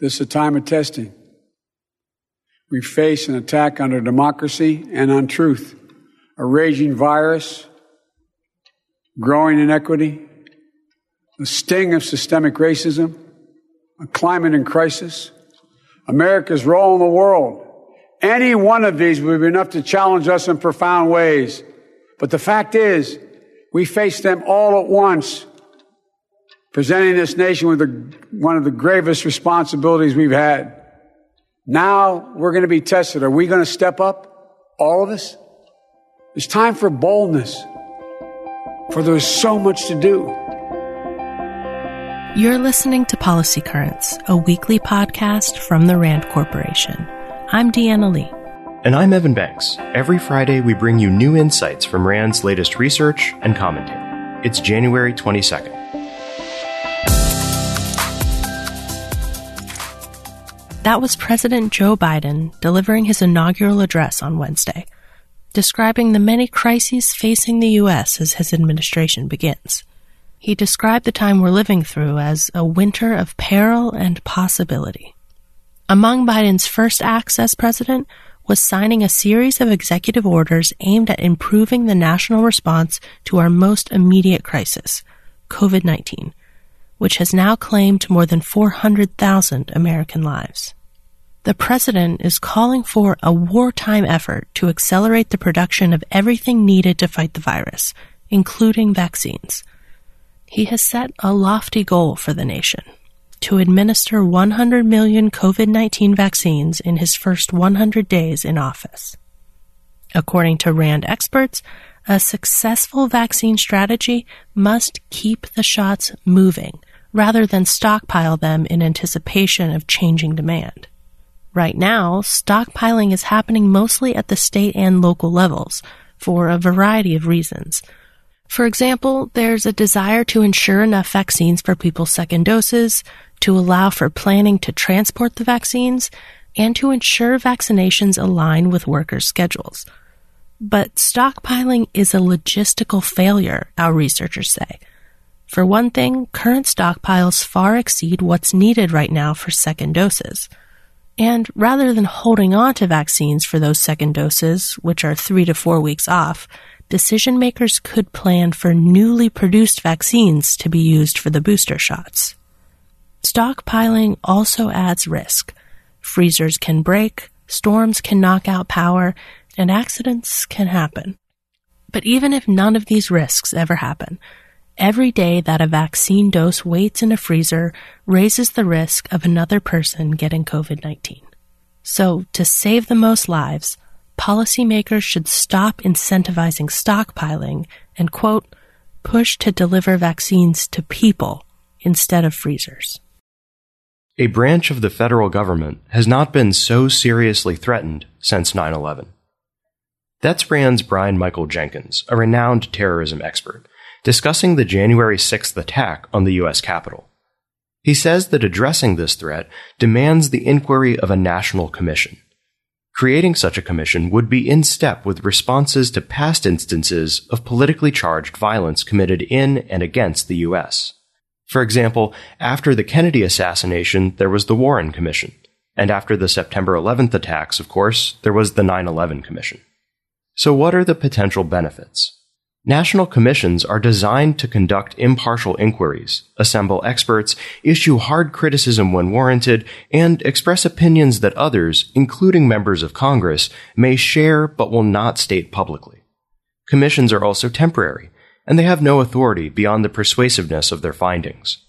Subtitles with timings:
[0.00, 1.12] This is a time of testing.
[2.70, 5.78] We face an attack on our democracy and on truth,
[6.38, 7.66] a raging virus,
[9.18, 10.22] growing inequity,
[11.38, 13.18] the sting of systemic racism,
[14.00, 15.32] a climate in crisis,
[16.08, 17.66] America's role in the world.
[18.22, 21.62] Any one of these would be enough to challenge us in profound ways.
[22.18, 23.18] But the fact is,
[23.72, 25.44] we face them all at once,
[26.72, 30.76] presenting this nation with the, one of the gravest responsibilities we've had.
[31.66, 33.22] Now we're going to be tested.
[33.22, 34.74] Are we going to step up?
[34.78, 35.36] All of us?
[36.34, 37.60] It's time for boldness,
[38.92, 40.36] for there's so much to do.
[42.36, 47.04] You're listening to Policy Currents, a weekly podcast from the RAND Corporation.
[47.50, 48.30] I'm Deanna Lee.
[48.84, 49.76] And I'm Evan Banks.
[49.78, 54.46] Every Friday, we bring you new insights from RAND's latest research and commentary.
[54.46, 55.79] It's January 22nd.
[60.82, 64.86] That was President Joe Biden delivering his inaugural address on Wednesday,
[65.52, 68.18] describing the many crises facing the U.S.
[68.18, 69.84] as his administration begins.
[70.38, 75.14] He described the time we're living through as a winter of peril and possibility.
[75.86, 78.08] Among Biden's first acts as president
[78.48, 83.50] was signing a series of executive orders aimed at improving the national response to our
[83.50, 85.04] most immediate crisis,
[85.50, 86.32] COVID 19,
[87.00, 90.74] which has now claimed more than 400,000 American lives.
[91.44, 96.98] The president is calling for a wartime effort to accelerate the production of everything needed
[96.98, 97.94] to fight the virus,
[98.28, 99.64] including vaccines.
[100.44, 102.84] He has set a lofty goal for the nation
[103.40, 109.16] to administer 100 million COVID 19 vaccines in his first 100 days in office.
[110.14, 111.62] According to RAND experts,
[112.06, 116.78] a successful vaccine strategy must keep the shots moving
[117.12, 120.88] rather than stockpile them in anticipation of changing demand.
[121.52, 125.82] Right now, stockpiling is happening mostly at the state and local levels
[126.16, 127.82] for a variety of reasons.
[128.48, 133.02] For example, there's a desire to ensure enough vaccines for people's second doses,
[133.40, 136.10] to allow for planning to transport the vaccines,
[136.56, 139.86] and to ensure vaccinations align with workers' schedules.
[140.60, 144.78] But stockpiling is a logistical failure, our researchers say.
[145.50, 150.48] For one thing, current stockpiles far exceed what's needed right now for second doses.
[151.18, 155.52] And rather than holding on to vaccines for those second doses, which are three to
[155.52, 156.46] four weeks off,
[156.88, 162.36] decision makers could plan for newly produced vaccines to be used for the booster shots.
[163.24, 165.52] Stockpiling also adds risk.
[165.98, 169.16] Freezers can break, storms can knock out power,
[169.58, 171.18] and accidents can happen.
[171.90, 174.20] But even if none of these risks ever happen,
[174.78, 177.72] Every day that a vaccine dose waits in a freezer
[178.06, 181.22] raises the risk of another person getting COVID 19.
[181.82, 183.76] So, to save the most lives,
[184.18, 187.66] policymakers should stop incentivizing stockpiling
[187.96, 188.46] and, quote,
[189.02, 191.46] push to deliver vaccines to people
[191.80, 193.00] instead of freezers.
[194.18, 199.12] A branch of the federal government has not been so seriously threatened since 9 11.
[200.20, 203.66] That's RAND's Brian Michael Jenkins, a renowned terrorism expert
[204.02, 206.60] discussing the January 6th attack on the U.S.
[206.60, 207.08] Capitol.
[207.82, 212.18] He says that addressing this threat demands the inquiry of a national commission.
[212.94, 217.90] Creating such a commission would be in step with responses to past instances of politically
[217.90, 220.94] charged violence committed in and against the U.S.
[221.46, 225.32] For example, after the Kennedy assassination, there was the Warren Commission.
[225.76, 229.60] And after the September 11th attacks, of course, there was the 9 11 Commission.
[230.34, 232.19] So, what are the potential benefits?
[232.66, 239.64] National commissions are designed to conduct impartial inquiries, assemble experts, issue hard criticism when warranted,
[239.90, 245.50] and express opinions that others, including members of Congress, may share but will not state
[245.50, 246.02] publicly.
[246.68, 248.10] Commissions are also temporary,
[248.46, 251.64] and they have no authority beyond the persuasiveness of their findings.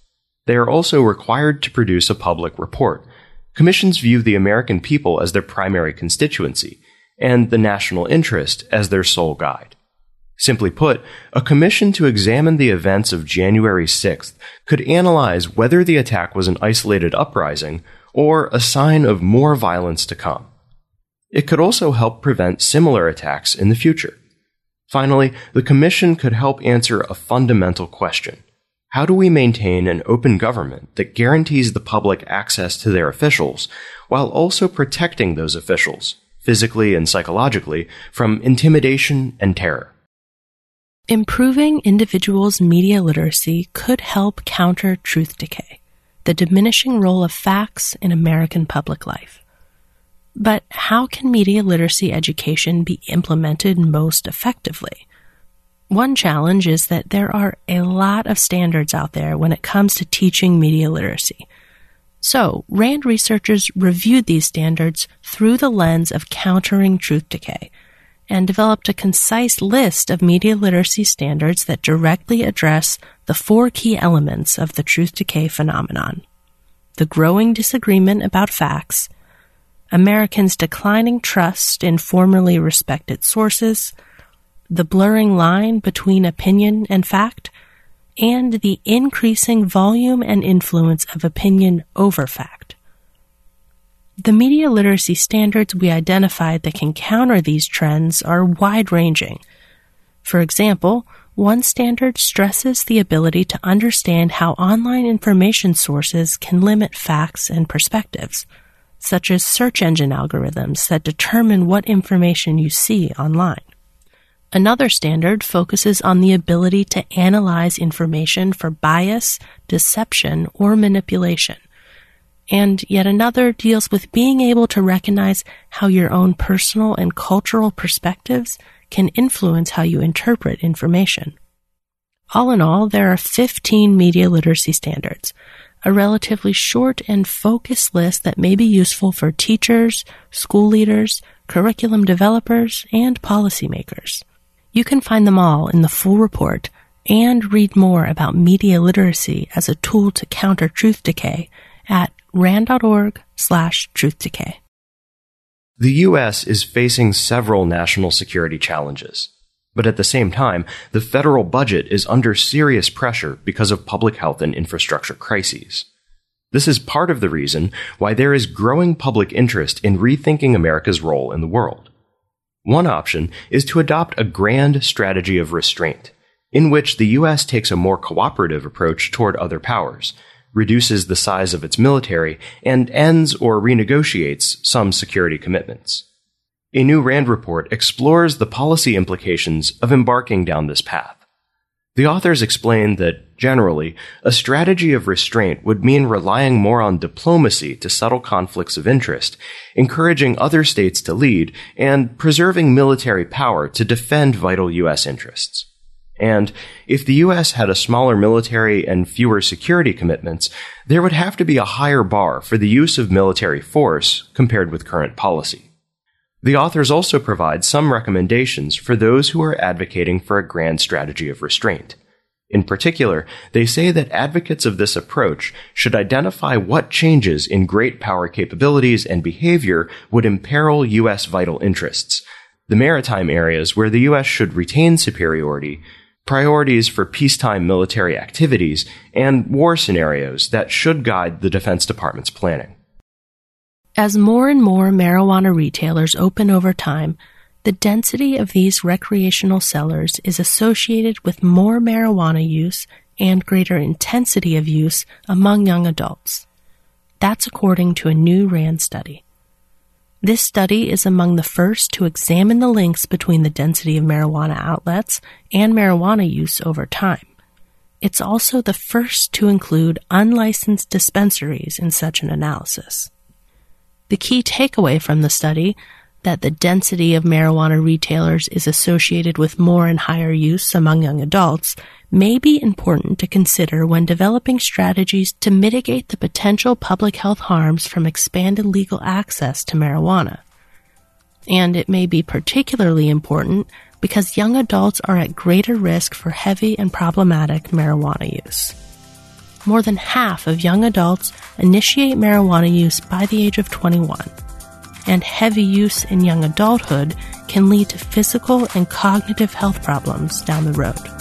[0.45, 3.05] They are also required to produce a public report.
[3.55, 6.81] Commissions view the American people as their primary constituency,
[7.17, 9.77] and the national interest as their sole guide.
[10.41, 11.01] Simply put,
[11.33, 14.33] a commission to examine the events of January 6th
[14.65, 20.03] could analyze whether the attack was an isolated uprising or a sign of more violence
[20.07, 20.47] to come.
[21.29, 24.17] It could also help prevent similar attacks in the future.
[24.89, 28.43] Finally, the Commission could help answer a fundamental question.
[28.89, 33.67] How do we maintain an open government that guarantees the public access to their officials
[34.07, 39.90] while also protecting those officials, physically and psychologically, from intimidation and terror?
[41.11, 45.81] Improving individuals' media literacy could help counter truth decay.
[46.23, 49.43] the diminishing role of facts in American public life.
[50.37, 55.05] But how can media literacy education be implemented most effectively?
[55.89, 59.95] One challenge is that there are a lot of standards out there when it comes
[59.95, 61.45] to teaching media literacy.
[62.21, 67.69] So, RAND researchers reviewed these standards through the lens of countering truth decay
[68.31, 73.97] and developed a concise list of media literacy standards that directly address the four key
[73.97, 76.23] elements of the truth decay phenomenon
[76.97, 79.09] the growing disagreement about facts,
[79.91, 83.93] Americans' declining trust in formerly respected sources,
[84.69, 87.49] the blurring line between opinion and fact,
[88.17, 92.75] and the increasing volume and influence of opinion over fact.
[94.23, 99.39] The media literacy standards we identified that can counter these trends are wide ranging.
[100.21, 106.93] For example, one standard stresses the ability to understand how online information sources can limit
[106.93, 108.45] facts and perspectives,
[108.99, 113.65] such as search engine algorithms that determine what information you see online.
[114.53, 121.57] Another standard focuses on the ability to analyze information for bias, deception, or manipulation
[122.51, 127.71] and yet another deals with being able to recognize how your own personal and cultural
[127.71, 128.59] perspectives
[128.89, 131.33] can influence how you interpret information.
[132.33, 135.33] All in all, there are 15 media literacy standards,
[135.85, 142.03] a relatively short and focused list that may be useful for teachers, school leaders, curriculum
[142.03, 144.23] developers, and policymakers.
[144.73, 146.69] You can find them all in the full report
[147.07, 151.49] and read more about media literacy as a tool to counter truth decay
[151.89, 154.59] at rand.org slash truth decay.
[155.77, 156.43] The U.S.
[156.45, 159.29] is facing several national security challenges.
[159.73, 164.17] But at the same time, the federal budget is under serious pressure because of public
[164.17, 165.85] health and infrastructure crises.
[166.51, 171.01] This is part of the reason why there is growing public interest in rethinking America's
[171.01, 171.89] role in the world.
[172.63, 176.11] One option is to adopt a grand strategy of restraint,
[176.51, 177.45] in which the U.S.
[177.45, 180.13] takes a more cooperative approach toward other powers,
[180.53, 186.09] reduces the size of its military, and ends or renegotiates some security commitments.
[186.73, 191.17] A new RAND report explores the policy implications of embarking down this path.
[191.95, 197.75] The authors explain that, generally, a strategy of restraint would mean relying more on diplomacy
[197.75, 199.35] to settle conflicts of interest,
[199.75, 205.05] encouraging other states to lead, and preserving military power to defend vital U.S.
[205.05, 205.65] interests.
[206.21, 206.53] And
[206.85, 210.51] if the US had a smaller military and fewer security commitments,
[210.85, 214.71] there would have to be a higher bar for the use of military force compared
[214.71, 215.71] with current policy.
[216.43, 221.27] The authors also provide some recommendations for those who are advocating for a grand strategy
[221.27, 221.95] of restraint.
[222.51, 227.99] In particular, they say that advocates of this approach should identify what changes in great
[227.99, 231.25] power capabilities and behavior would imperil U.S.
[231.25, 232.21] vital interests,
[232.67, 234.25] the maritime areas where the U.S.
[234.25, 235.81] should retain superiority,
[236.25, 242.75] priorities for peacetime military activities, and war scenarios that should guide the Defense Department's planning.
[243.97, 247.17] As more and more marijuana retailers open over time,
[247.63, 252.87] the density of these recreational sellers is associated with more marijuana use
[253.19, 256.47] and greater intensity of use among young adults.
[257.19, 259.23] That's according to a new RAND study.
[260.23, 264.55] This study is among the first to examine the links between the density of marijuana
[264.55, 265.19] outlets
[265.51, 267.25] and marijuana use over time.
[268.01, 273.09] It's also the first to include unlicensed dispensaries in such an analysis.
[274.09, 275.75] The key takeaway from the study
[276.21, 281.19] that the density of marijuana retailers is associated with more and higher use among young
[281.19, 281.75] adults
[282.11, 287.87] may be important to consider when developing strategies to mitigate the potential public health harms
[287.87, 290.39] from expanded legal access to marijuana.
[291.47, 293.67] And it may be particularly important
[294.01, 298.75] because young adults are at greater risk for heavy and problematic marijuana use.
[299.65, 304.19] More than half of young adults initiate marijuana use by the age of 21
[305.07, 307.15] and heavy use in young adulthood
[307.47, 311.20] can lead to physical and cognitive health problems down the road.